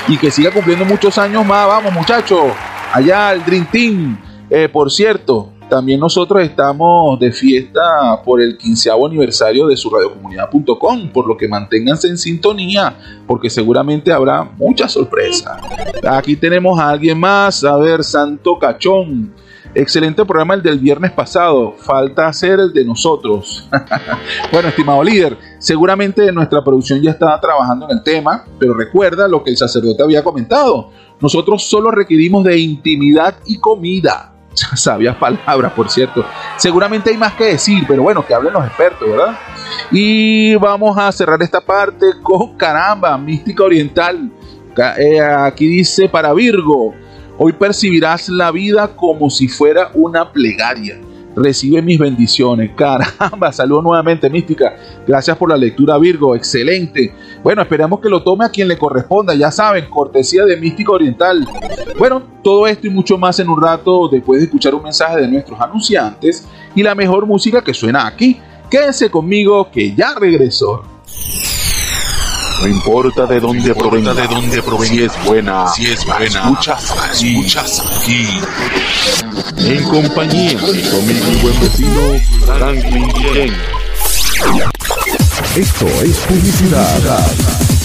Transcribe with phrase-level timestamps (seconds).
[0.06, 1.66] y que siga cumpliendo muchos años más.
[1.66, 2.52] Vamos, muchachos,
[2.92, 4.18] allá al Dream Team.
[4.48, 11.10] Eh, por cierto, también nosotros estamos de fiesta por el quinceavo aniversario de su radiocomunidad.com,
[11.10, 12.96] por lo que manténganse en sintonía,
[13.26, 15.60] porque seguramente habrá muchas sorpresas.
[16.08, 19.34] Aquí tenemos a alguien más, a ver, Santo Cachón.
[19.74, 21.74] Excelente programa el del viernes pasado.
[21.76, 23.68] Falta hacer el de nosotros.
[24.52, 29.42] bueno, estimado líder, seguramente nuestra producción ya estaba trabajando en el tema, pero recuerda lo
[29.42, 30.90] que el sacerdote había comentado.
[31.20, 34.35] Nosotros solo requerimos de intimidad y comida.
[34.76, 36.24] Sabias palabras, por cierto.
[36.56, 39.38] Seguramente hay más que decir, pero bueno, que hablen los expertos, ¿verdad?
[39.90, 44.30] Y vamos a cerrar esta parte con caramba, mística oriental.
[44.98, 46.94] Eh, aquí dice para Virgo.
[47.38, 50.98] Hoy percibirás la vida como si fuera una plegaria.
[51.36, 52.70] Recibe mis bendiciones.
[52.74, 54.74] Caramba, saludo nuevamente, Mística.
[55.06, 56.34] Gracias por la lectura, Virgo.
[56.34, 57.14] Excelente.
[57.42, 59.34] Bueno, esperamos que lo tome a quien le corresponda.
[59.34, 61.46] Ya saben, cortesía de Mística Oriental.
[61.98, 65.28] Bueno, todo esto y mucho más en un rato después de escuchar un mensaje de
[65.28, 68.40] nuestros anunciantes y la mejor música que suena aquí.
[68.70, 70.82] Quédense conmigo que ya regresó.
[72.60, 76.94] No importa de dónde provenga, de dónde provenga, si es buena, si es buena, escuchas,
[77.12, 78.40] escuchas aquí.
[79.58, 83.52] En compañía de conmigo y buen vecino Franklin Ken.
[85.56, 87.75] Esto es publicidad.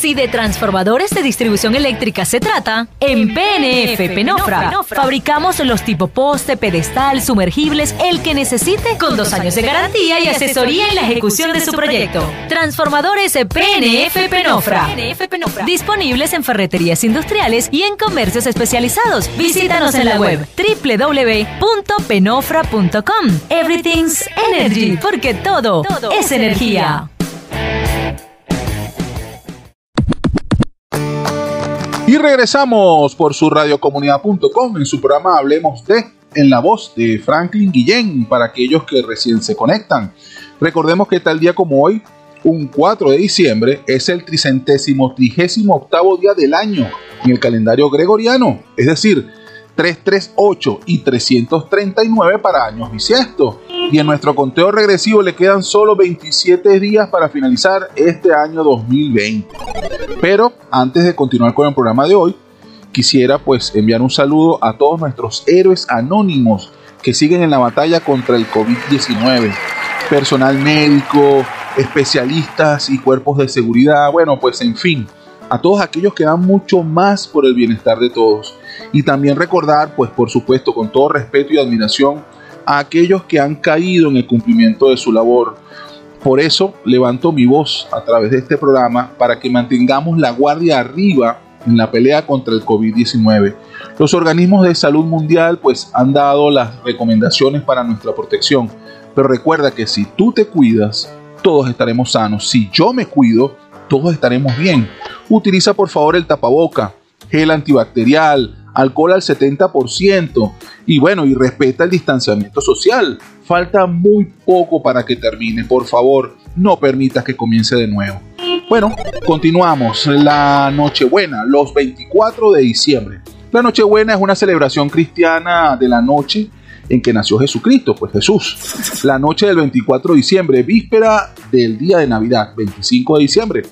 [0.00, 6.56] Si de transformadores de distribución eléctrica se trata, en PNF Penofra fabricamos los tipo poste,
[6.56, 11.52] pedestal, sumergibles, el que necesite, con dos años de garantía y asesoría en la ejecución
[11.52, 12.24] de su proyecto.
[12.48, 14.88] Transformadores PNF Penofra.
[15.66, 19.28] Disponibles en ferreterías industriales y en comercios especializados.
[19.36, 23.40] Visítanos en la web www.penofra.com.
[23.50, 25.82] Everything's Energy, porque todo,
[26.18, 27.10] es energía.
[32.10, 37.70] Y regresamos por su radiocomunidad.com en su programa Hablemos de, en la voz de Franklin
[37.70, 40.12] Guillén, para aquellos que recién se conectan.
[40.60, 42.02] Recordemos que tal día como hoy,
[42.42, 46.90] un 4 de diciembre, es el tricentésimo trigésimo octavo día del año
[47.22, 49.30] en el calendario gregoriano, es decir,
[49.80, 53.56] 338 y 339 para años bisiestos.
[53.90, 59.48] Y en nuestro conteo regresivo le quedan solo 27 días para finalizar este año 2020.
[60.20, 62.36] Pero antes de continuar con el programa de hoy,
[62.92, 66.70] quisiera pues enviar un saludo a todos nuestros héroes anónimos
[67.02, 69.50] que siguen en la batalla contra el COVID-19.
[70.10, 71.42] Personal médico,
[71.78, 75.06] especialistas y cuerpos de seguridad, bueno, pues en fin,
[75.48, 78.59] a todos aquellos que dan mucho más por el bienestar de todos.
[78.92, 82.22] Y también recordar, pues por supuesto, con todo respeto y admiración,
[82.66, 85.56] a aquellos que han caído en el cumplimiento de su labor.
[86.22, 90.78] Por eso levanto mi voz a través de este programa para que mantengamos la guardia
[90.78, 93.54] arriba en la pelea contra el COVID-19.
[93.98, 98.70] Los organismos de salud mundial pues han dado las recomendaciones para nuestra protección,
[99.14, 101.12] pero recuerda que si tú te cuidas,
[101.42, 102.48] todos estaremos sanos.
[102.48, 103.56] Si yo me cuido,
[103.88, 104.88] todos estaremos bien.
[105.28, 106.94] Utiliza por favor el tapaboca,
[107.30, 110.52] gel antibacterial, alcohol al 70%
[110.86, 113.18] y bueno, y respeta el distanciamiento social.
[113.44, 118.20] Falta muy poco para que termine, por favor, no permitas que comience de nuevo.
[118.68, 118.94] Bueno,
[119.26, 120.06] continuamos.
[120.06, 123.20] La Nochebuena, los 24 de diciembre.
[123.50, 126.48] La Nochebuena es una celebración cristiana de la noche
[126.88, 129.04] en que nació Jesucristo, pues Jesús.
[129.04, 133.62] La noche del 24 de diciembre, víspera del día de Navidad, 25 de diciembre.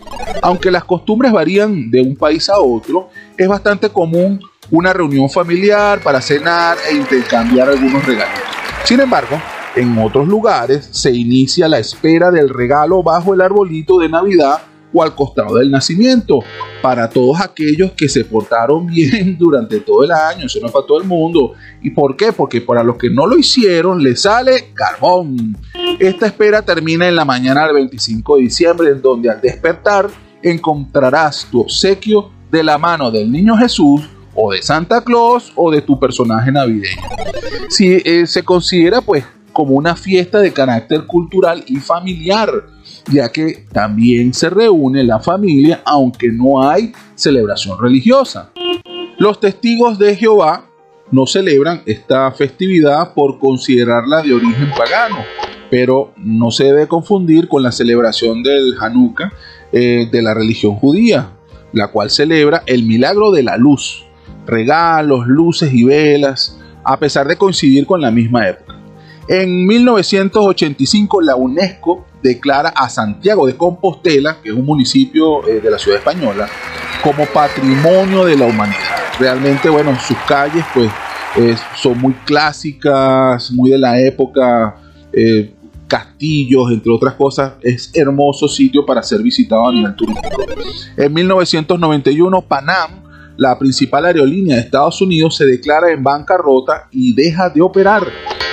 [0.40, 6.00] Aunque las costumbres varían de un país a otro, es bastante común una reunión familiar
[6.00, 8.38] para cenar e intercambiar algunos regalos.
[8.84, 9.40] Sin embargo,
[9.76, 14.62] en otros lugares se inicia la espera del regalo bajo el arbolito de Navidad
[14.92, 16.40] o al costado del nacimiento,
[16.80, 20.86] para todos aquellos que se portaron bien durante todo el año, eso no es para
[20.86, 21.52] todo el mundo.
[21.82, 22.32] ¿Y por qué?
[22.32, 25.56] Porque para los que no lo hicieron les sale carbón.
[25.98, 30.08] Esta espera termina en la mañana del 25 de diciembre, en donde al despertar
[30.42, 34.08] encontrarás tu obsequio de la mano del niño Jesús
[34.40, 37.02] o de Santa Claus o de tu personaje navideño.
[37.68, 42.48] Si eh, se considera pues como una fiesta de carácter cultural y familiar,
[43.10, 48.52] ya que también se reúne la familia aunque no hay celebración religiosa.
[49.18, 50.66] Los testigos de Jehová
[51.10, 55.16] no celebran esta festividad por considerarla de origen pagano,
[55.68, 59.32] pero no se debe confundir con la celebración del Hanukkah
[59.72, 61.32] eh, de la religión judía,
[61.72, 64.07] la cual celebra el milagro de la luz,
[64.48, 68.74] regalos, luces y velas, a pesar de coincidir con la misma época.
[69.28, 75.70] En 1985 la UNESCO declara a Santiago de Compostela, que es un municipio eh, de
[75.70, 76.48] la ciudad española,
[77.02, 78.96] como patrimonio de la humanidad.
[79.20, 80.90] Realmente, bueno, sus calles pues
[81.76, 84.76] son muy clásicas, muy de la época,
[85.12, 85.54] eh,
[85.86, 87.52] castillos, entre otras cosas.
[87.62, 90.42] Es hermoso sitio para ser visitado a nivel turístico.
[90.96, 93.07] En 1991 Panam
[93.38, 98.02] la principal aerolínea de Estados Unidos se declara en bancarrota y deja de operar.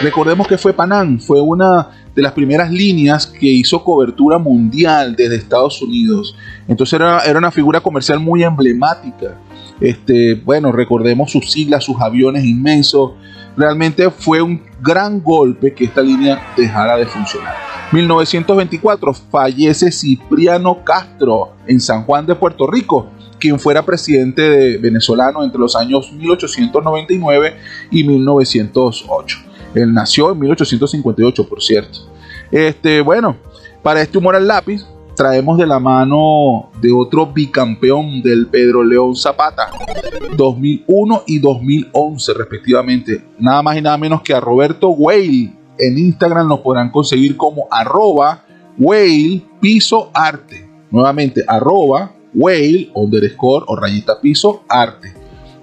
[0.01, 5.38] Recordemos que fue Panam, fue una de las primeras líneas que hizo cobertura mundial desde
[5.38, 6.36] Estados Unidos.
[6.68, 9.39] Entonces era, era una figura comercial muy emblemática.
[9.82, 13.13] Este, bueno, recordemos sus siglas, sus aviones inmensos.
[13.58, 17.56] Realmente fue un gran golpe que esta línea dejara de funcionar.
[17.92, 25.44] 1924 fallece Cipriano Castro en San Juan de Puerto Rico quien fuera presidente de venezolano
[25.44, 27.56] entre los años 1899
[27.92, 29.38] y 1908.
[29.75, 32.00] Él nació en 1858, por cierto.
[32.51, 33.36] Este, bueno,
[33.84, 39.15] para este humor al lápiz traemos de la mano de otro bicampeón del Pedro León
[39.15, 39.72] Zapata,
[40.36, 43.24] 2001 y 2011 respectivamente.
[43.39, 45.54] Nada más y nada menos que a Roberto Whale.
[45.77, 48.46] En Instagram nos podrán conseguir como arroba
[48.77, 50.70] Whale Piso Arte.
[50.92, 55.13] Nuevamente, arroba Whale, underscore o rayita piso, arte,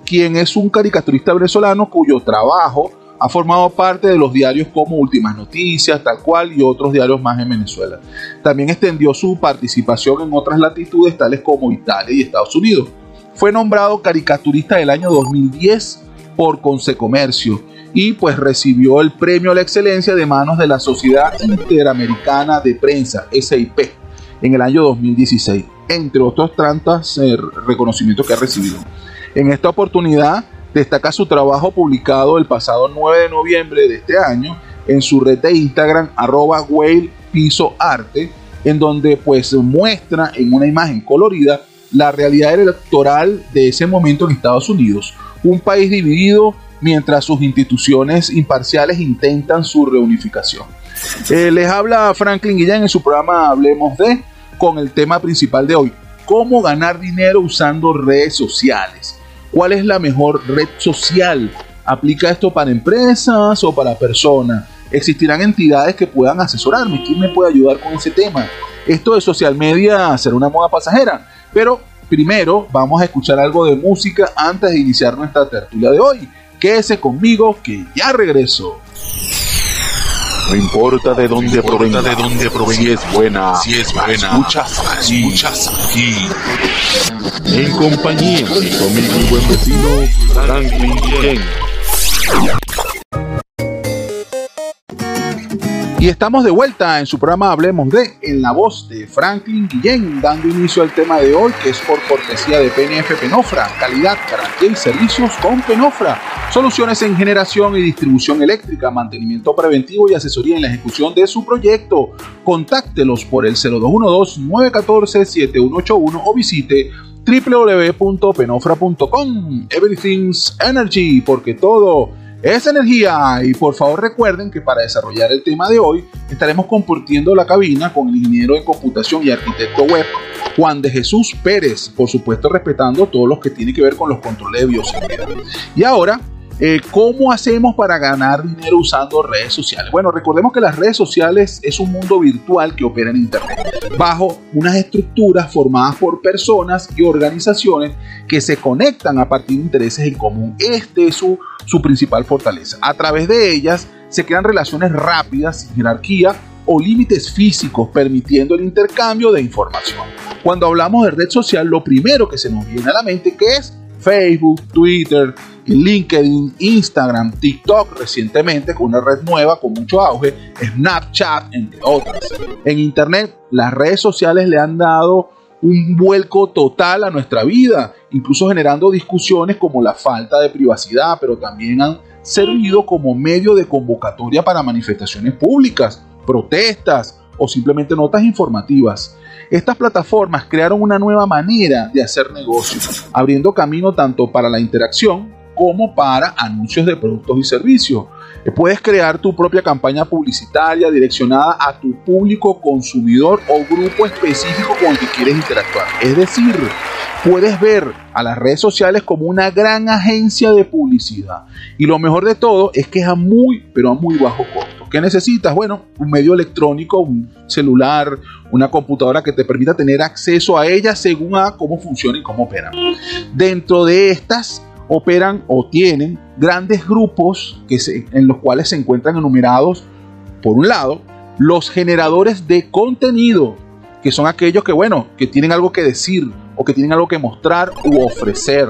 [0.04, 5.36] quien es un caricaturista venezolano cuyo trabajo ha formado parte de los diarios como Últimas
[5.36, 8.00] Noticias, tal cual, y otros diarios más en Venezuela.
[8.42, 12.88] También extendió su participación en otras latitudes, tales como Italia y Estados Unidos.
[13.34, 16.02] Fue nombrado caricaturista del año 2010
[16.34, 17.62] por Consecomercio
[17.94, 22.74] y pues recibió el premio a la excelencia de manos de la Sociedad Interamericana de
[22.74, 23.78] Prensa, SIP,
[24.40, 25.64] en el año 2016,
[25.94, 28.78] entre otros tantos eh, reconocimientos que ha recibido.
[29.34, 30.44] En esta oportunidad
[30.74, 35.38] destaca su trabajo publicado el pasado 9 de noviembre de este año en su red
[35.38, 37.10] de Instagram arroba whale
[37.78, 38.30] arte,
[38.64, 44.36] en donde pues muestra en una imagen colorida la realidad electoral de ese momento en
[44.36, 50.66] Estados Unidos, un país dividido mientras sus instituciones imparciales intentan su reunificación.
[51.30, 54.22] Eh, les habla Franklin Guillén en su programa Hablemos de,
[54.62, 55.92] con el tema principal de hoy,
[56.24, 59.18] cómo ganar dinero usando redes sociales.
[59.50, 61.52] ¿Cuál es la mejor red social?
[61.84, 64.68] ¿Aplica esto para empresas o para personas?
[64.92, 67.02] ¿Existirán entidades que puedan asesorarme?
[67.04, 68.46] ¿Quién me puede ayudar con ese tema?
[68.86, 73.74] Esto de social media será una moda pasajera, pero primero vamos a escuchar algo de
[73.74, 76.28] música antes de iniciar nuestra tertulia de hoy.
[76.60, 78.78] Quédese conmigo que ya regreso.
[80.48, 84.82] No importa de dónde provenga, de dónde provenga, si es buena, si es buena, escuchas,
[85.00, 86.28] escuchas aquí.
[87.46, 92.61] En compañía de conmigo buen vecino, Franklin Ken.
[96.02, 100.20] Y estamos de vuelta en su programa Hablemos de, en la voz de Franklin Guillén,
[100.20, 104.72] dando inicio al tema de hoy, que es por cortesía de PNF Penofra, calidad, garantía
[104.72, 110.62] y servicios con Penofra, soluciones en generación y distribución eléctrica, mantenimiento preventivo y asesoría en
[110.62, 112.10] la ejecución de su proyecto.
[112.42, 116.90] Contáctelos por el 0212-914-7181 o visite
[117.24, 119.66] www.penofra.com.
[119.70, 122.10] Everything's Energy, porque todo
[122.42, 123.40] esa energía.
[123.42, 127.92] Y por favor recuerden que para desarrollar el tema de hoy estaremos compartiendo la cabina
[127.92, 130.04] con el ingeniero en computación y arquitecto web
[130.56, 134.18] Juan de Jesús Pérez, por supuesto respetando todos los que tienen que ver con los
[134.18, 135.28] controles de bioseguridad.
[135.74, 136.20] Y ahora
[136.60, 139.90] eh, ¿Cómo hacemos para ganar dinero usando redes sociales?
[139.90, 143.58] Bueno, recordemos que las redes sociales es un mundo virtual que opera en Internet,
[143.98, 147.92] bajo unas estructuras formadas por personas y organizaciones
[148.28, 150.54] que se conectan a partir de intereses en común.
[150.58, 152.78] Este es su, su principal fortaleza.
[152.80, 158.62] A través de ellas se crean relaciones rápidas, sin jerarquía o límites físicos, permitiendo el
[158.62, 160.06] intercambio de información.
[160.42, 163.46] Cuando hablamos de red social, lo primero que se nos viene a la mente que
[163.46, 165.34] es Facebook, Twitter,
[165.66, 172.20] LinkedIn, Instagram, TikTok recientemente con una red nueva con mucho auge, Snapchat, entre otras.
[172.64, 175.30] En Internet, las redes sociales le han dado
[175.62, 181.38] un vuelco total a nuestra vida, incluso generando discusiones como la falta de privacidad, pero
[181.38, 189.16] también han servido como medio de convocatoria para manifestaciones públicas, protestas o simplemente notas informativas.
[189.52, 195.30] Estas plataformas crearon una nueva manera de hacer negocios, abriendo camino tanto para la interacción
[195.54, 198.06] como para anuncios de productos y servicios.
[198.46, 204.74] Eh, puedes crear tu propia campaña publicitaria direccionada a tu público consumidor o grupo específico
[204.80, 205.84] con el que quieres interactuar.
[206.00, 206.56] Es decir,
[207.22, 211.44] puedes ver a las redes sociales como una gran agencia de publicidad.
[211.76, 214.81] Y lo mejor de todo es que es a muy, pero a muy bajo costo.
[214.92, 215.54] ¿Qué necesitas?
[215.54, 218.18] Bueno, un medio electrónico, un celular,
[218.50, 222.42] una computadora que te permita tener acceso a ella según a cómo funciona y cómo
[222.42, 222.74] operan.
[223.32, 227.78] Dentro de estas operan o tienen grandes grupos que
[228.12, 229.82] en los cuales se encuentran enumerados,
[230.42, 231.00] por un lado,
[231.38, 233.56] los generadores de contenido,
[234.02, 237.16] que son aquellos que, bueno, que tienen algo que decir o que tienen algo que
[237.16, 238.68] mostrar u ofrecer.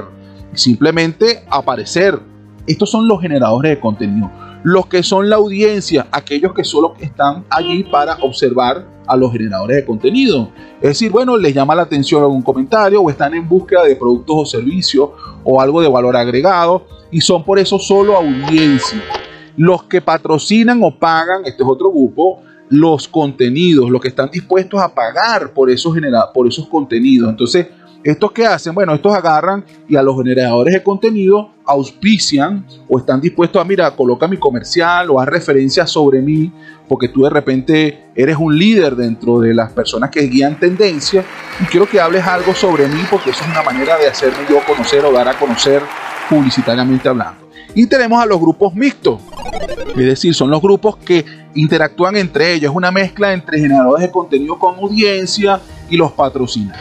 [0.53, 2.17] Simplemente aparecer.
[2.65, 4.31] Estos son los generadores de contenido
[4.63, 9.77] los que son la audiencia, aquellos que solo están allí para observar a los generadores
[9.77, 10.49] de contenido.
[10.81, 14.35] Es decir, bueno, les llama la atención algún comentario o están en búsqueda de productos
[14.39, 15.09] o servicios
[15.43, 19.01] o algo de valor agregado y son por eso solo audiencia.
[19.57, 24.81] Los que patrocinan o pagan, este es otro grupo, los contenidos, los que están dispuestos
[24.81, 25.95] a pagar por esos,
[26.33, 27.29] por esos contenidos.
[27.29, 27.67] Entonces,
[28.03, 28.75] ¿Estos qué hacen?
[28.75, 33.91] Bueno, estos agarran y a los generadores de contenido auspician o están dispuestos a, mira,
[33.95, 36.51] coloca mi comercial o haz referencias sobre mí,
[36.87, 41.23] porque tú de repente eres un líder dentro de las personas que guían tendencia
[41.61, 44.59] y quiero que hables algo sobre mí porque eso es una manera de hacerme yo
[44.65, 45.81] conocer o dar a conocer
[46.29, 47.47] publicitariamente hablando.
[47.75, 49.21] Y tenemos a los grupos mixtos,
[49.89, 54.11] es decir, son los grupos que interactúan entre ellos, es una mezcla entre generadores de
[54.11, 56.75] contenido con audiencia y los patrocinan.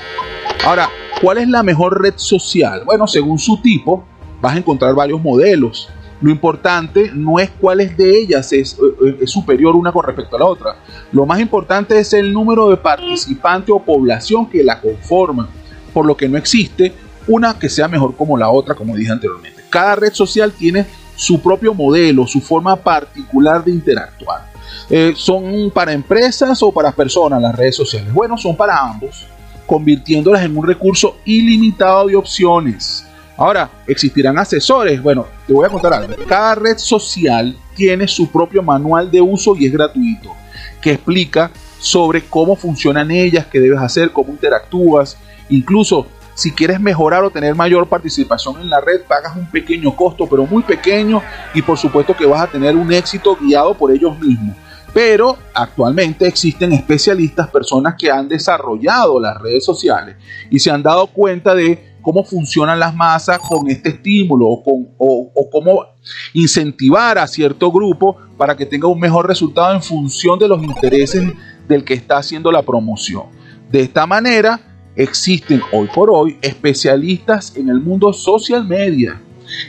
[0.65, 2.83] Ahora, ¿cuál es la mejor red social?
[2.85, 4.05] Bueno, según su tipo,
[4.43, 5.89] vas a encontrar varios modelos.
[6.21, 8.77] Lo importante no es cuál es de ellas es,
[9.21, 10.77] es, superior una con respecto a la otra.
[11.13, 15.49] Lo más importante es el número de participantes o población que la conforman.
[15.95, 16.93] Por lo que no existe
[17.27, 19.63] una que sea mejor como la otra, como dije anteriormente.
[19.71, 24.51] Cada red social tiene su propio modelo, su forma particular de interactuar.
[24.91, 28.13] Eh, ¿Son para empresas o para personas las redes sociales?
[28.13, 29.27] Bueno, son para ambos,
[29.67, 33.07] convirtiéndolas en un recurso ilimitado de opciones.
[33.37, 35.03] Ahora, ¿existirán asesores?
[35.03, 36.15] Bueno, te voy a contar algo.
[36.29, 40.33] Cada red social tiene su propio manual de uso y es gratuito,
[40.81, 45.17] que explica sobre cómo funcionan ellas, qué debes hacer, cómo interactúas.
[45.49, 50.27] Incluso si quieres mejorar o tener mayor participación en la red, pagas un pequeño costo,
[50.29, 51.23] pero muy pequeño,
[51.55, 54.57] y por supuesto que vas a tener un éxito guiado por ellos mismos.
[54.95, 60.17] Pero actualmente existen especialistas, personas que han desarrollado las redes sociales
[60.51, 64.89] y se han dado cuenta de cómo funcionan las masas con este estímulo o, con,
[64.99, 65.87] o, cómo
[66.35, 71.25] incentivar a cierto grupo para que tenga un mejor resultado en función de los intereses
[71.69, 73.25] del que está haciendo la promoción.
[73.71, 74.61] De esta manera,
[74.97, 79.21] existen hoy por hoy especialistas en el mundo social media.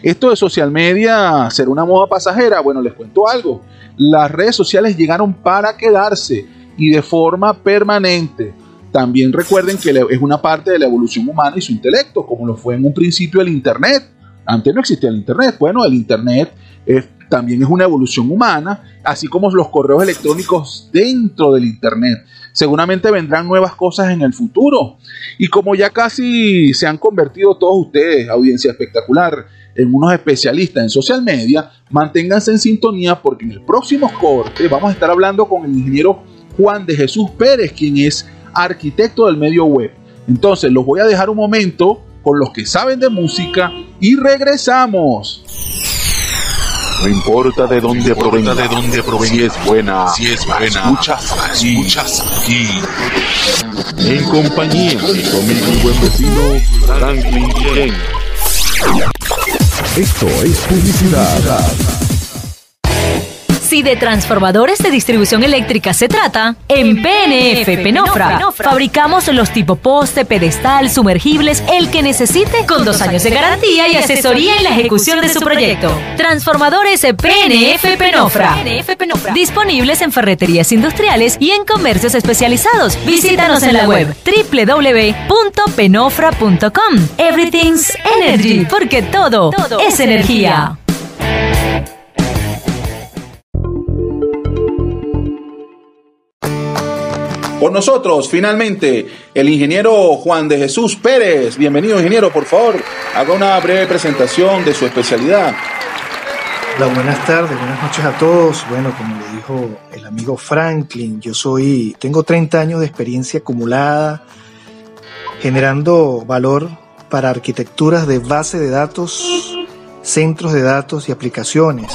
[0.02, 2.60] Esto de social media será una moda pasajera.
[2.62, 3.62] Bueno, les cuento algo.
[3.98, 6.46] Las redes sociales llegaron para quedarse
[6.78, 8.54] y de forma permanente.
[8.94, 12.56] También recuerden que es una parte de la evolución humana y su intelecto, como lo
[12.56, 14.08] fue en un principio el Internet.
[14.46, 15.56] Antes no existía el Internet.
[15.60, 16.54] Bueno, el Internet
[17.28, 22.20] también es una evolución humana, así como los correos electrónicos dentro del Internet.
[22.52, 24.98] Seguramente vendrán nuevas cosas en el futuro.
[25.40, 30.90] Y como ya casi se han convertido todos ustedes, audiencia espectacular, en unos especialistas en
[30.92, 35.66] social media, manténganse en sintonía porque en el próximo corte vamos a estar hablando con
[35.66, 36.22] el ingeniero
[36.56, 39.92] Juan de Jesús Pérez, quien es arquitecto del medio web.
[40.28, 45.44] Entonces los voy a dejar un momento con los que saben de música y regresamos.
[47.02, 51.36] No importa de dónde provenga, de dónde provenga, si es buena, si es buena, escuchas
[51.44, 52.68] aquí, escuchas aquí.
[53.98, 56.42] En compañía de conmigo buen vecino
[56.86, 57.94] Franklin Ken.
[59.98, 62.03] Esto es publicidad.
[63.74, 70.26] Si de transformadores de distribución eléctrica se trata, en PNF Penofra fabricamos los tipo poste,
[70.26, 75.22] pedestal, sumergibles, el que necesite, con dos años de garantía y asesoría en la ejecución
[75.22, 75.92] de su proyecto.
[76.18, 78.58] Transformadores PNF Penofra.
[79.34, 83.04] Disponibles en ferreterías industriales y en comercios especializados.
[83.08, 87.08] Visítanos en la web www.penofra.com.
[87.18, 90.78] Everything's Energy, porque todo, es energía.
[97.64, 101.58] Con nosotros, finalmente, el ingeniero Juan de Jesús Pérez.
[101.58, 102.76] Bienvenido, ingeniero, por favor,
[103.16, 105.56] haga una breve presentación de su especialidad.
[106.78, 108.66] Buenas tardes, buenas noches a todos.
[108.70, 114.26] Bueno, como le dijo el amigo Franklin, yo soy, tengo 30 años de experiencia acumulada
[115.40, 116.70] generando valor
[117.08, 119.56] para arquitecturas de base de datos,
[120.02, 121.94] centros de datos y aplicaciones.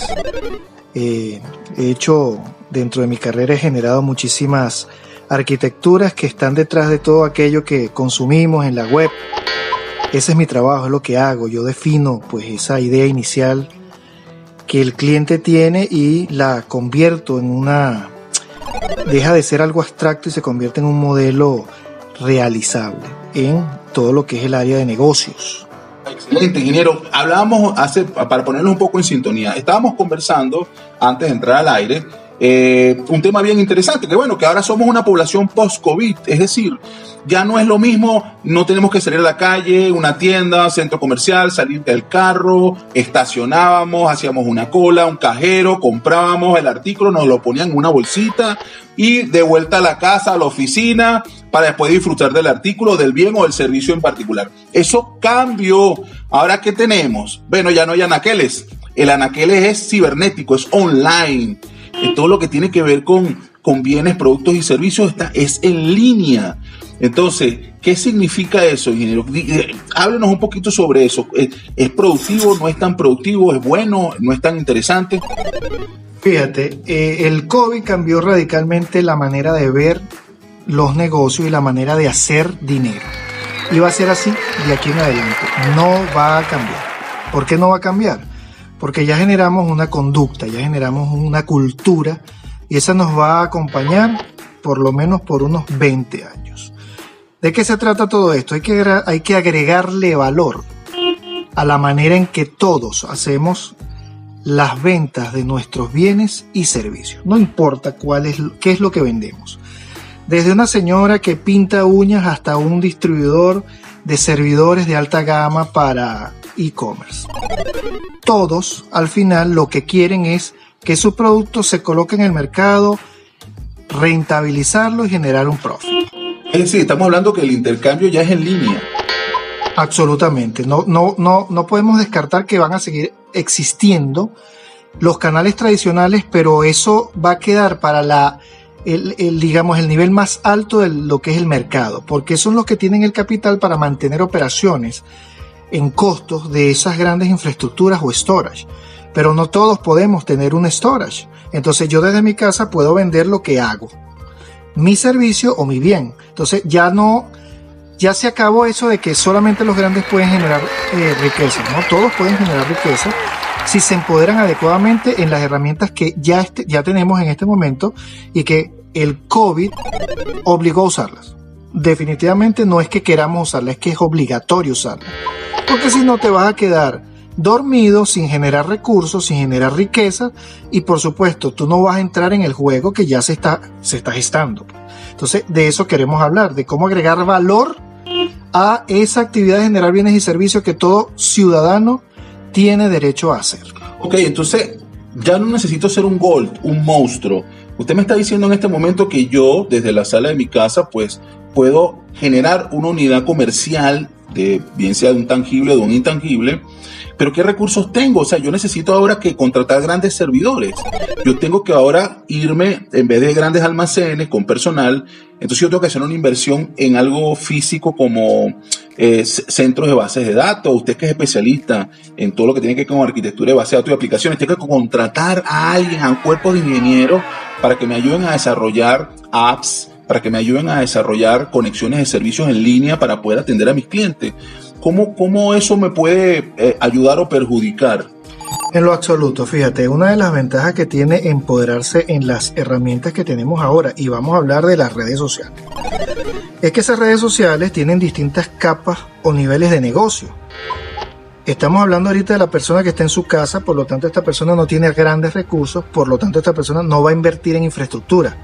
[0.95, 1.43] Eh,
[1.77, 2.39] he hecho,
[2.71, 4.89] dentro de mi carrera, he generado muchísimas
[5.29, 9.11] arquitecturas que están detrás de todo aquello que consumimos en la web.
[10.13, 11.49] Ese es mi trabajo, es lo que hago.
[11.49, 13.69] Yo defino pues esa idea inicial
[14.67, 18.11] que el cliente tiene y la convierto en una
[19.11, 21.65] deja de ser algo abstracto y se convierte en un modelo
[22.21, 25.67] realizable en todo lo que es el área de negocios.
[26.11, 27.03] Excelente, ingeniero.
[27.13, 30.69] Hablábamos hace, para ponerlo un poco en sintonía, estábamos conversando
[31.01, 32.05] antes de entrar al aire
[32.41, 36.79] eh, un tema bien interesante, que bueno, que ahora somos una población post-COVID, es decir,
[37.27, 41.01] ya no es lo mismo, no tenemos que salir a la calle, una tienda, centro
[41.01, 47.43] comercial, salir del carro, estacionábamos, hacíamos una cola, un cajero, comprábamos el artículo, nos lo
[47.43, 48.57] ponían en una bolsita
[48.97, 53.13] y de vuelta a la casa, a la oficina, para después disfrutar del artículo, del
[53.13, 54.51] bien o del servicio en particular.
[54.73, 55.95] Eso cambió.
[56.31, 57.43] Ahora, ¿qué tenemos?
[57.49, 58.67] Bueno, ya no hay anaqueles.
[58.95, 61.59] El anaqueles es cibernético, es online
[62.15, 65.95] todo lo que tiene que ver con, con bienes, productos y servicios está, es en
[65.95, 66.59] línea.
[67.01, 69.25] Entonces, ¿qué significa eso, ingeniero?
[69.95, 71.29] Háblenos un poquito sobre eso.
[71.77, 72.57] ¿Es, productivo?
[72.57, 73.55] ¿No es tan productivo?
[73.55, 74.11] ¿Es bueno?
[74.19, 75.21] ¿No es tan interesante?
[76.21, 80.01] Fíjate, eh, el COVID cambió radicalmente la manera de ver
[80.67, 83.07] los negocios y la manera de hacer dinero.
[83.71, 84.33] Y va a ser así
[84.67, 85.37] de aquí en adelante.
[85.77, 86.89] No va a cambiar.
[87.33, 88.21] ¿Por qué no va a cambiar?
[88.79, 92.21] Porque ya generamos una conducta, ya generamos una cultura
[92.69, 94.27] y esa nos va a acompañar
[94.63, 96.73] por lo menos por unos 20 años.
[97.41, 98.55] ¿De qué se trata todo esto?
[98.55, 100.65] Hay que, hay que agregarle valor
[101.55, 103.77] a la manera en que todos hacemos
[104.45, 107.25] las ventas de nuestros bienes y servicios.
[107.27, 109.59] No importa cuál qué es lo que vendemos.
[110.27, 113.65] Desde una señora que pinta uñas hasta un distribuidor
[114.09, 117.29] de servidores de alta gama para e-commerce.
[118.25, 122.99] Todos, al final, lo que quieren es que su producto se coloque en el mercado,
[123.91, 126.09] rentabilizarlo y generar un profit.
[126.51, 128.83] Es decir, estamos hablando que el intercambio ya es en línea.
[129.77, 130.67] Absolutamente.
[130.67, 134.33] No, no, no, no podemos descartar que van a seguir existiendo
[135.01, 138.41] los canales tradicionales, pero eso va a quedar para la,
[138.85, 142.65] el, digamos, el nivel más alto de lo que es el mercado, porque son los
[142.65, 145.05] que tienen el capital para mantener operaciones
[145.71, 148.67] en costos de esas grandes infraestructuras o storage.
[149.13, 151.29] Pero no todos podemos tener un storage.
[151.53, 153.89] Entonces yo desde mi casa puedo vender lo que hago,
[154.75, 156.15] mi servicio o mi bien.
[156.29, 157.27] Entonces ya no,
[157.99, 160.61] ya se acabó eso de que solamente los grandes pueden generar
[160.95, 161.85] eh, riqueza, ¿no?
[161.89, 163.11] Todos pueden generar riqueza
[163.67, 167.93] si se empoderan adecuadamente en las herramientas que ya, este, ya tenemos en este momento
[168.33, 169.71] y que el COVID
[170.45, 171.37] obligó a usarlas.
[171.75, 175.11] Definitivamente no es que queramos usarlas, es que es obligatorio usarlas.
[175.67, 177.05] Porque si no te vas a quedar
[177.37, 180.31] dormido, sin generar recursos, sin generar riqueza
[180.71, 183.61] y por supuesto tú no vas a entrar en el juego que ya se está,
[183.83, 184.67] se está gestando.
[185.11, 187.77] Entonces de eso queremos hablar, de cómo agregar valor
[188.53, 192.03] a esa actividad de generar bienes y servicios que todo ciudadano
[192.53, 193.61] tiene derecho a hacer.
[194.01, 194.79] Ok, entonces
[195.15, 197.45] ya no necesito ser un gold, un monstruo.
[197.77, 200.89] Usted me está diciendo en este momento que yo, desde la sala de mi casa,
[200.91, 201.21] pues
[201.55, 206.61] puedo generar una unidad comercial de bien sea de un tangible o de un intangible,
[207.17, 208.21] pero ¿qué recursos tengo?
[208.21, 210.73] O sea, yo necesito ahora que contratar grandes servidores.
[211.25, 215.05] Yo tengo que ahora irme, en vez de grandes almacenes con personal,
[215.41, 218.61] entonces yo tengo que hacer una inversión en algo físico como
[218.97, 220.75] eh, centros de bases de datos.
[220.75, 223.73] Usted que es especialista en todo lo que tiene que ver con arquitectura de bases
[223.73, 227.23] de datos y aplicaciones, tengo que contratar a alguien, a un cuerpo de ingenieros
[227.63, 232.07] para que me ayuden a desarrollar apps, para que me ayuden a desarrollar conexiones de
[232.07, 234.33] servicios en línea para poder atender a mis clientes.
[234.81, 238.07] ¿Cómo, cómo eso me puede eh, ayudar o perjudicar?
[238.73, 243.25] En lo absoluto, fíjate, una de las ventajas que tiene empoderarse en las herramientas que
[243.25, 245.55] tenemos ahora, y vamos a hablar de las redes sociales,
[246.61, 250.29] es que esas redes sociales tienen distintas capas o niveles de negocio.
[251.47, 254.23] Estamos hablando ahorita de la persona que está en su casa, por lo tanto esta
[254.23, 257.65] persona no tiene grandes recursos, por lo tanto esta persona no va a invertir en
[257.65, 258.37] infraestructura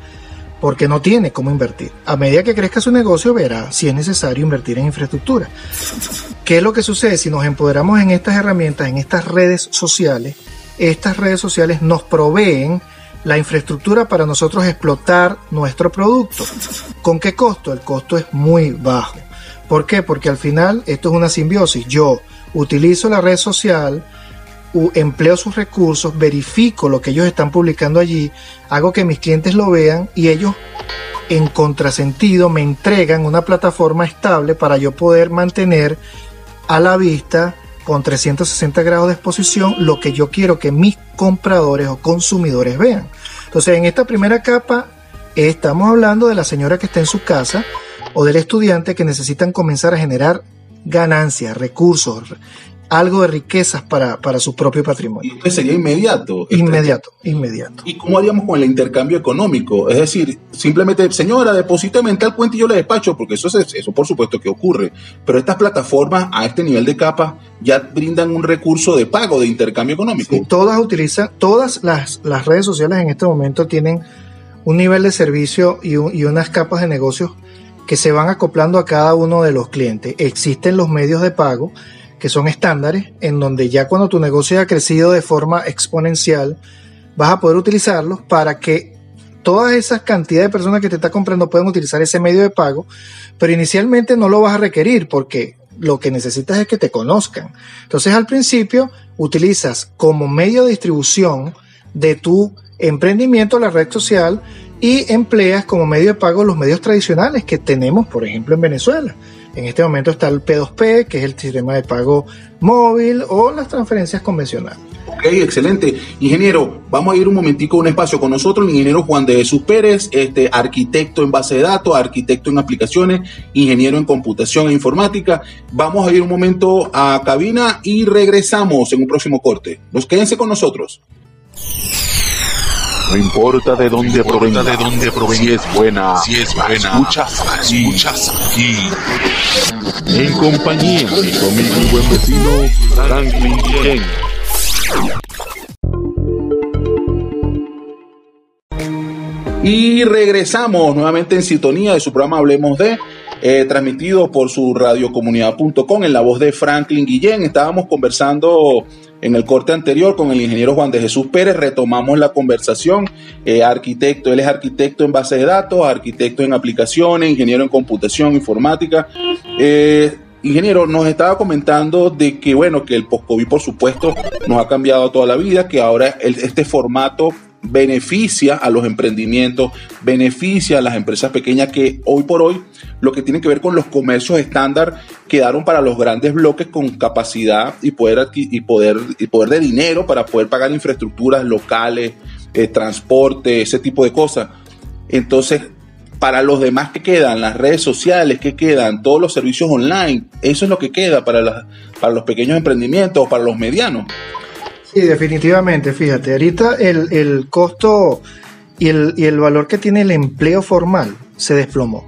[0.64, 1.92] porque no tiene cómo invertir.
[2.06, 5.50] A medida que crezca su negocio, verá si es necesario invertir en infraestructura.
[6.44, 7.16] ¿Qué es lo que sucede?
[7.16, 10.36] Si nos empoderamos en estas herramientas, en estas redes sociales,
[10.78, 12.82] estas redes sociales nos proveen
[13.24, 16.44] la infraestructura para nosotros explotar nuestro producto.
[17.00, 17.72] ¿Con qué costo?
[17.72, 19.18] El costo es muy bajo.
[19.68, 20.02] ¿Por qué?
[20.02, 21.86] Porque al final esto es una simbiosis.
[21.86, 22.20] Yo
[22.52, 24.04] utilizo la red social,
[24.94, 28.30] empleo sus recursos, verifico lo que ellos están publicando allí,
[28.68, 30.54] hago que mis clientes lo vean y ellos
[31.30, 35.96] en contrasentido me entregan una plataforma estable para yo poder mantener
[36.68, 41.88] a la vista con 360 grados de exposición lo que yo quiero que mis compradores
[41.88, 43.08] o consumidores vean.
[43.46, 44.88] Entonces en esta primera capa
[45.36, 47.64] estamos hablando de la señora que está en su casa
[48.14, 50.42] o del estudiante que necesitan comenzar a generar
[50.84, 52.34] ganancias, recursos,
[52.88, 55.34] algo de riquezas para, su propio patrimonio.
[55.44, 56.42] ¿Y sería inmediato?
[56.42, 57.82] Este, inmediato, inmediato.
[57.86, 59.88] ¿Y cómo haríamos con el intercambio económico?
[59.88, 63.74] Es decir, simplemente, señora, deposítame en tal cuenta y yo le despacho, porque eso, es,
[63.74, 64.92] eso por supuesto que ocurre.
[65.24, 69.46] Pero estas plataformas a este nivel de capa ya brindan un recurso de pago, de
[69.46, 70.36] intercambio económico.
[70.48, 74.00] todas utilizan, todas las, redes sociales en este momento tienen
[74.64, 77.32] un nivel de servicio y, y unas capas de negocios
[77.86, 80.14] que se van acoplando a cada uno de los clientes.
[80.18, 81.72] Existen los medios de pago
[82.24, 86.56] que son estándares, en donde ya cuando tu negocio ha crecido de forma exponencial,
[87.18, 88.96] vas a poder utilizarlos para que
[89.42, 92.86] todas esas cantidades de personas que te están comprando puedan utilizar ese medio de pago,
[93.36, 97.52] pero inicialmente no lo vas a requerir porque lo que necesitas es que te conozcan.
[97.82, 101.52] Entonces al principio utilizas como medio de distribución
[101.92, 104.40] de tu emprendimiento la red social
[104.80, 109.14] y empleas como medio de pago los medios tradicionales que tenemos, por ejemplo, en Venezuela.
[109.56, 112.26] En este momento está el P2P, que es el sistema de pago
[112.60, 114.78] móvil o las transferencias convencionales.
[115.06, 115.94] Ok, excelente.
[116.18, 119.36] Ingeniero, vamos a ir un momentico a un espacio con nosotros, el ingeniero Juan de
[119.36, 124.72] Jesús Pérez, este, arquitecto en base de datos, arquitecto en aplicaciones, ingeniero en computación e
[124.72, 125.42] informática.
[125.72, 129.78] Vamos a ir un momento a cabina y regresamos en un próximo corte.
[129.92, 131.00] Los quédense con nosotros.
[133.10, 137.44] No importa de dónde provenga, de dónde provenga, si es buena, si es buena, escuchas,
[137.60, 138.76] escuchas aquí.
[140.08, 142.50] En compañía de conmigo mi buen vecino
[142.94, 144.02] Franklin Ken.
[149.62, 152.98] Y regresamos nuevamente en sintonía de su programa Hablemos de
[153.46, 157.42] eh, transmitido por su radiocomunidad.com en la voz de Franklin Guillén.
[157.42, 158.86] Estábamos conversando
[159.20, 163.04] en el corte anterior con el ingeniero Juan de Jesús Pérez, retomamos la conversación.
[163.44, 168.32] Eh, arquitecto, él es arquitecto en base de datos, arquitecto en aplicaciones, ingeniero en computación,
[168.32, 169.08] informática.
[169.58, 174.14] Eh, ingeniero, nos estaba comentando de que, bueno, que el post-COVID, por supuesto,
[174.48, 177.28] nos ha cambiado toda la vida, que ahora este formato
[177.64, 179.72] beneficia a los emprendimientos,
[180.02, 182.62] beneficia a las empresas pequeñas que hoy por hoy
[183.00, 186.90] lo que tiene que ver con los comercios estándar quedaron para los grandes bloques con
[186.90, 192.12] capacidad y poder y poder y poder de dinero para poder pagar infraestructuras locales,
[192.52, 194.48] eh, transporte, ese tipo de cosas.
[195.08, 195.62] Entonces,
[196.18, 200.64] para los demás que quedan, las redes sociales que quedan, todos los servicios online, eso
[200.64, 201.66] es lo que queda para,
[202.00, 204.06] para los pequeños emprendimientos para los medianos.
[204.94, 208.22] Sí, definitivamente, fíjate, ahorita el, costo
[208.78, 212.06] y el, y el valor que tiene el empleo formal se desplomó.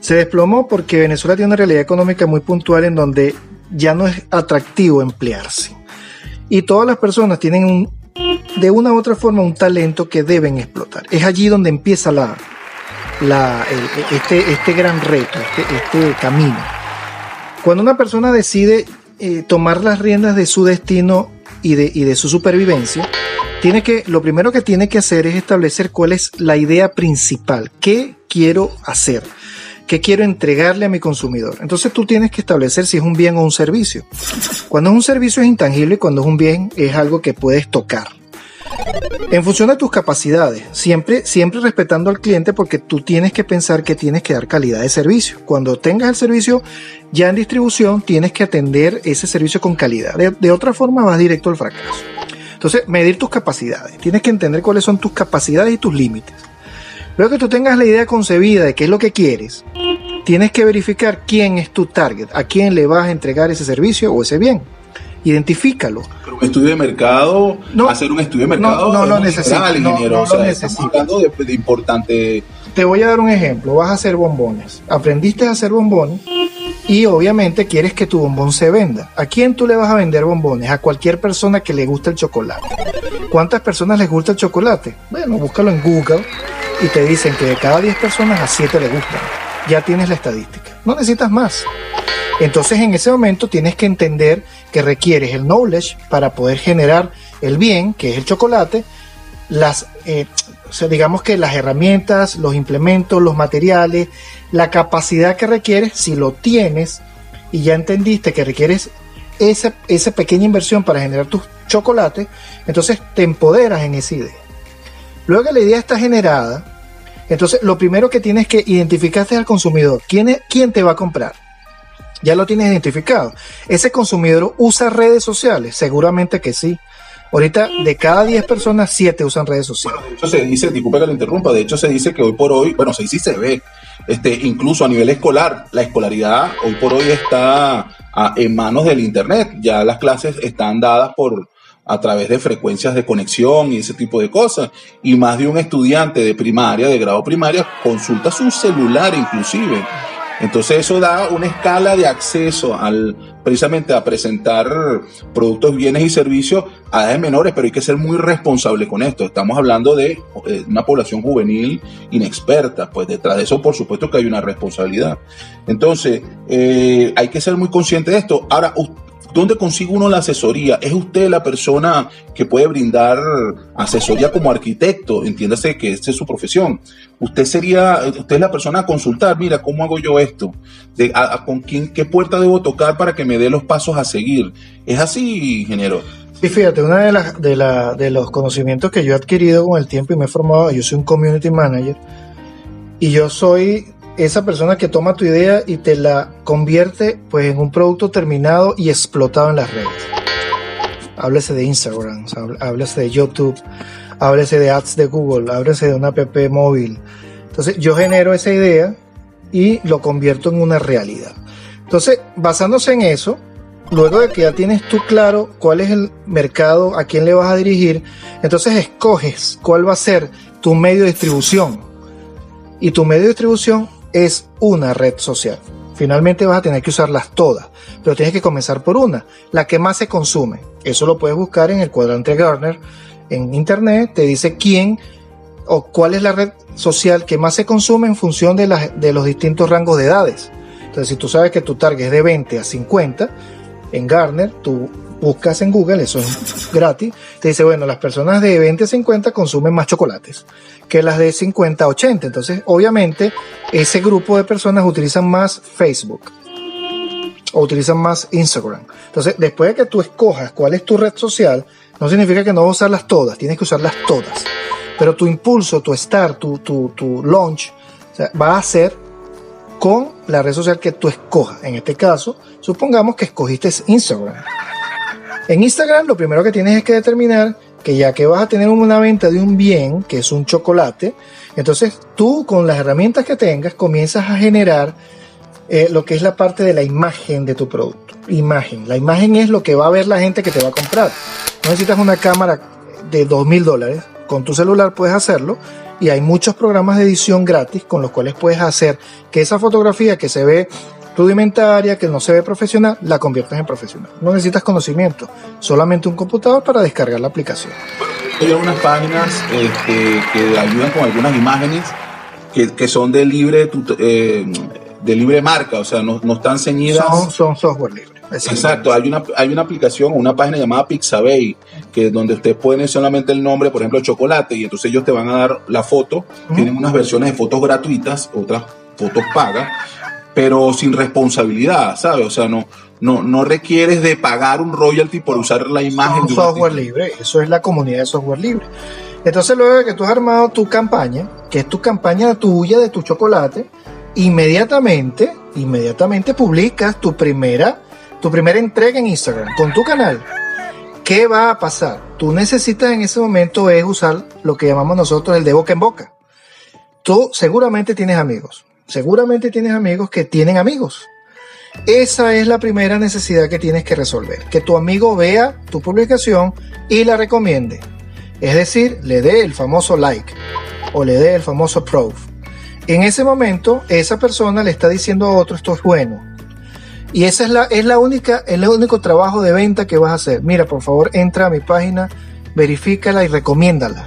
[0.00, 3.36] Se desplomó porque Venezuela tiene una realidad económica muy puntual en donde
[3.70, 5.76] ya no es atractivo emplearse.
[6.48, 7.90] Y todas las personas tienen un,
[8.60, 11.04] de una u otra forma un talento que deben explotar.
[11.10, 12.36] Es allí donde empieza la,
[13.20, 13.64] la,
[14.10, 16.58] este, este gran reto, este, este camino.
[17.64, 18.86] Cuando una persona decide
[19.20, 21.30] eh, tomar las riendas de su destino
[21.62, 23.08] y de, y de su supervivencia,
[23.62, 27.70] tiene que, lo primero que tiene que hacer es establecer cuál es la idea principal,
[27.80, 29.22] qué quiero hacer,
[29.86, 31.58] qué quiero entregarle a mi consumidor.
[31.60, 34.04] Entonces tú tienes que establecer si es un bien o un servicio.
[34.68, 37.68] Cuando es un servicio es intangible y cuando es un bien es algo que puedes
[37.70, 38.08] tocar.
[39.30, 43.84] En función de tus capacidades, siempre, siempre respetando al cliente porque tú tienes que pensar
[43.84, 45.38] que tienes que dar calidad de servicio.
[45.44, 46.62] Cuando tengas el servicio
[47.12, 50.14] ya en distribución, tienes que atender ese servicio con calidad.
[50.14, 52.04] De, otra forma, vas directo al fracaso.
[52.54, 53.98] Entonces, medir tus capacidades.
[53.98, 56.34] Tienes que entender cuáles son tus capacidades y tus límites.
[57.16, 59.64] Luego que tú tengas la idea concebida de qué es lo que quieres,
[60.24, 64.12] tienes que verificar quién es tu target, a quién le vas a entregar ese servicio
[64.12, 64.62] o ese bien
[65.24, 66.02] identifícalo.
[66.24, 69.56] Pero un estudio de mercado, no, hacer un estudio de mercado no, no, lo necesito,
[69.68, 70.24] ingeniero.
[70.24, 72.42] hablando de, importante.
[72.74, 73.76] Te voy a dar un ejemplo.
[73.76, 74.82] Vas a hacer bombones.
[74.88, 76.20] Aprendiste a hacer bombones
[76.88, 79.10] y obviamente quieres que tu bombón se venda.
[79.16, 80.70] ¿A quién tú le vas a vender bombones?
[80.70, 82.68] A cualquier persona que le guste el chocolate.
[83.30, 84.94] ¿Cuántas personas les gusta el chocolate?
[85.10, 86.24] Bueno, búscalo en Google
[86.82, 89.20] y te dicen que de cada 10 personas a 7 le gustan.
[89.68, 90.78] Ya tienes la estadística.
[90.84, 91.64] No necesitas más.
[92.40, 97.58] Entonces en ese momento tienes que entender que requieres el knowledge para poder generar el
[97.58, 98.84] bien, que es el chocolate,
[99.52, 100.26] las, eh,
[100.88, 104.08] digamos que las herramientas, los implementos, los materiales,
[104.50, 107.02] la capacidad que requieres, si lo tienes
[107.52, 108.88] y ya entendiste que requieres
[109.38, 112.28] esa, esa pequeña inversión para generar tus chocolates,
[112.66, 114.34] entonces te empoderas en esa idea.
[115.26, 116.64] Luego que la idea está generada,
[117.28, 120.02] entonces lo primero que tienes que identificar es al consumidor.
[120.08, 121.34] ¿Quién, ¿Quién te va a comprar?
[122.22, 123.34] ya lo tienes identificado.
[123.68, 125.76] ¿Ese consumidor usa redes sociales?
[125.76, 126.78] Seguramente que sí.
[127.32, 130.00] Ahorita, de cada 10 personas, 7 usan redes sociales.
[130.00, 132.34] Bueno, de hecho se dice, disculpe que lo interrumpa, de hecho se dice que hoy
[132.34, 133.62] por hoy, bueno, se dice se ve,
[134.06, 137.88] este, incluso a nivel escolar, la escolaridad hoy por hoy está
[138.36, 139.56] en manos del Internet.
[139.60, 141.48] Ya las clases están dadas por,
[141.86, 144.70] a través de frecuencias de conexión y ese tipo de cosas.
[145.02, 149.82] Y más de un estudiante de primaria, de grado primaria, consulta su celular inclusive.
[150.42, 154.68] Entonces eso da una escala de acceso al precisamente a presentar
[155.32, 159.24] productos, bienes y servicios a edades menores, pero hay que ser muy responsable con esto.
[159.24, 164.18] Estamos hablando de eh, una población juvenil inexperta, pues detrás de eso por supuesto que
[164.18, 165.18] hay una responsabilidad.
[165.68, 168.46] Entonces eh, hay que ser muy consciente de esto.
[168.50, 168.74] Ahora,
[169.32, 170.78] ¿Dónde consigue uno la asesoría?
[170.82, 173.18] ¿Es usted la persona que puede brindar
[173.74, 175.24] asesoría como arquitecto?
[175.24, 176.80] Entiéndase que esta es su profesión.
[177.18, 180.52] Usted sería, usted es la persona a consultar, mira, ¿cómo hago yo esto?
[181.46, 184.52] ¿Con quién, qué puerta debo tocar para que me dé los pasos a seguir?
[184.84, 186.02] ¿Es así, ingeniero?
[186.40, 189.78] Sí, fíjate, uno de, las de, la, de los conocimientos que yo he adquirido con
[189.78, 191.96] el tiempo y me he formado, yo soy un community manager
[192.98, 193.86] y yo soy
[194.16, 198.74] esa persona que toma tu idea y te la convierte pues en un producto terminado
[198.76, 199.88] y explotado en las redes.
[201.16, 202.26] Háblese de Instagram,
[202.60, 203.54] háblese de YouTube,
[204.18, 206.98] háblese de ads de Google, háblese de una app móvil.
[207.48, 208.94] Entonces yo genero esa idea
[209.52, 211.32] y lo convierto en una realidad.
[211.84, 213.38] Entonces, basándose en eso,
[213.90, 217.50] luego de que ya tienes tú claro cuál es el mercado, a quién le vas
[217.50, 218.02] a dirigir,
[218.42, 220.30] entonces escoges cuál va a ser
[220.62, 221.80] tu medio de distribución.
[222.80, 225.58] Y tu medio de distribución es una red social.
[225.94, 227.68] Finalmente vas a tener que usarlas todas,
[228.02, 230.60] pero tienes que comenzar por una, la que más se consume.
[230.84, 232.78] Eso lo puedes buscar en el cuadrante Garner
[233.30, 234.98] en internet, te dice quién
[235.66, 239.24] o cuál es la red social que más se consume en función de, de los
[239.24, 240.50] distintos rangos de edades.
[240.80, 243.30] Entonces, si tú sabes que tu target es de 20 a 50,
[243.92, 244.90] en Garner tú
[245.22, 249.30] buscas en Google, eso es gratis, te dice, bueno, las personas de 20 a 50
[249.30, 250.44] consumen más chocolates
[250.88, 252.26] que las de 50 a 80.
[252.26, 253.32] Entonces, obviamente,
[253.70, 256.22] ese grupo de personas utilizan más Facebook
[257.52, 258.82] o utilizan más Instagram.
[259.06, 261.64] Entonces, después de que tú escojas cuál es tu red social,
[262.00, 264.44] no significa que no vas a usarlas todas, tienes que usarlas todas.
[264.98, 267.72] Pero tu impulso, tu start, tu, tu, tu launch,
[268.40, 268.94] va a ser
[269.78, 271.62] con la red social que tú escojas.
[271.62, 274.44] En este caso, supongamos que escogiste Instagram.
[275.48, 278.68] En Instagram lo primero que tienes es que determinar que ya que vas a tener
[278.68, 281.14] una venta de un bien, que es un chocolate,
[281.56, 284.94] entonces tú con las herramientas que tengas comienzas a generar
[285.68, 288.14] eh, lo que es la parte de la imagen de tu producto.
[288.28, 288.88] Imagen.
[288.88, 291.10] La imagen es lo que va a ver la gente que te va a comprar.
[291.64, 292.60] No necesitas una cámara
[293.10, 294.02] de dos mil dólares.
[294.26, 295.58] Con tu celular puedes hacerlo
[296.00, 298.98] y hay muchos programas de edición gratis con los cuales puedes hacer
[299.30, 300.68] que esa fotografía que se ve
[301.16, 304.10] rudimentaria, que no se ve profesional, la conviertes en profesional.
[304.20, 305.28] No necesitas conocimiento,
[305.60, 307.72] solamente un computador para descargar la aplicación.
[308.40, 311.84] Hay algunas páginas este, que ayudan con algunas imágenes
[312.52, 314.44] que, son de libre, eh,
[315.02, 317.06] de libre marca, o sea, no, están ceñidas.
[317.30, 318.12] Son, software libre.
[318.30, 321.56] Exacto, hay una, hay una aplicación, una página llamada Pixabay,
[321.92, 325.28] que donde usted pone solamente el nombre, por ejemplo, chocolate, y entonces ellos te van
[325.28, 326.24] a dar la foto.
[326.54, 328.64] Tienen unas versiones de fotos gratuitas, otras
[328.96, 329.68] fotos pagas,
[330.34, 332.26] pero sin responsabilidad, ¿sabes?
[332.26, 332.66] O sea, no,
[333.00, 337.12] no, no requieres de pagar un royalty por usar la imagen de un software libre.
[337.18, 338.66] Eso es la comunidad de software libre.
[339.24, 342.88] Entonces, luego de que tú has armado tu campaña, que es tu campaña tuya de
[342.88, 343.66] tu chocolate,
[344.14, 347.82] inmediatamente, inmediatamente publicas tu primera,
[348.20, 350.22] tu primera entrega en Instagram con tu canal.
[351.04, 352.16] ¿Qué va a pasar?
[352.16, 355.80] Tú necesitas en ese momento es usar lo que llamamos nosotros el de boca en
[355.80, 356.14] boca.
[357.02, 361.08] Tú seguramente tienes amigos Seguramente tienes amigos que tienen amigos.
[361.86, 364.40] Esa es la primera necesidad que tienes que resolver.
[364.50, 366.52] Que tu amigo vea tu publicación
[366.90, 367.80] y la recomiende.
[368.42, 370.34] Es decir, le dé el famoso like
[370.92, 372.12] o le dé el famoso proof.
[372.86, 376.22] En ese momento, esa persona le está diciendo a otro esto es bueno.
[377.14, 380.16] Y esa es la, es la única, el único trabajo de venta que vas a
[380.16, 380.42] hacer.
[380.42, 382.10] Mira, por favor, entra a mi página,
[382.54, 384.06] verifícala y recomiéndala.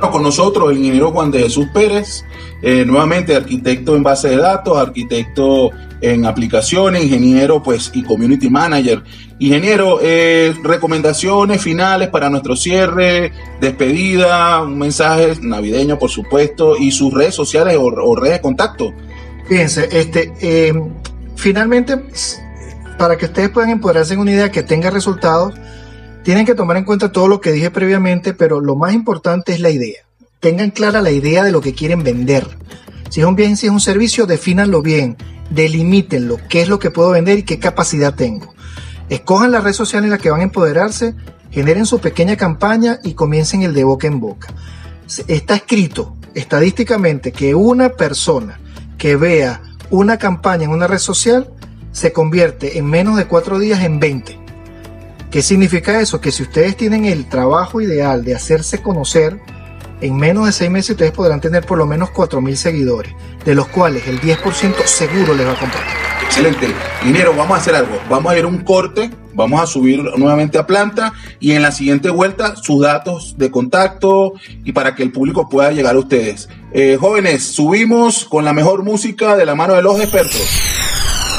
[0.00, 2.24] Con nosotros, el ingeniero Juan de Jesús Pérez,
[2.62, 9.02] eh, nuevamente arquitecto en base de datos, arquitecto en aplicaciones, ingeniero pues y community manager.
[9.38, 17.12] Ingeniero, eh, recomendaciones finales para nuestro cierre, despedida, un mensaje navideño por supuesto y sus
[17.14, 18.92] redes sociales o, redes de contacto.
[19.48, 20.74] Fíjense, este, eh,
[21.36, 21.98] finalmente
[22.98, 25.54] para que ustedes puedan empoderarse en una idea que tenga resultados,
[26.22, 29.60] tienen que tomar en cuenta todo lo que dije previamente, pero lo más importante es
[29.60, 30.04] la idea
[30.40, 32.46] tengan clara la idea de lo que quieren vender.
[33.10, 35.16] Si es un bien, si es un servicio, defínanlo bien,
[35.50, 38.54] delimítenlo, qué es lo que puedo vender y qué capacidad tengo.
[39.08, 41.14] Escojan la red social en la que van a empoderarse,
[41.50, 44.48] generen su pequeña campaña y comiencen el de boca en boca.
[45.26, 48.60] Está escrito estadísticamente que una persona
[48.96, 51.50] que vea una campaña en una red social
[51.90, 54.39] se convierte en menos de cuatro días en 20.
[55.30, 56.20] ¿Qué significa eso?
[56.20, 59.40] Que si ustedes tienen el trabajo ideal de hacerse conocer,
[60.00, 63.14] en menos de seis meses ustedes podrán tener por lo menos 4.000 seguidores,
[63.44, 65.84] de los cuales el 10% seguro les va a comprar.
[66.24, 66.66] Excelente.
[67.04, 67.96] Dinero, vamos a hacer algo.
[68.08, 71.70] Vamos a ir a un corte, vamos a subir nuevamente a planta y en la
[71.70, 74.32] siguiente vuelta sus datos de contacto
[74.64, 76.48] y para que el público pueda llegar a ustedes.
[76.72, 80.40] Eh, jóvenes, subimos con la mejor música de la mano de los expertos.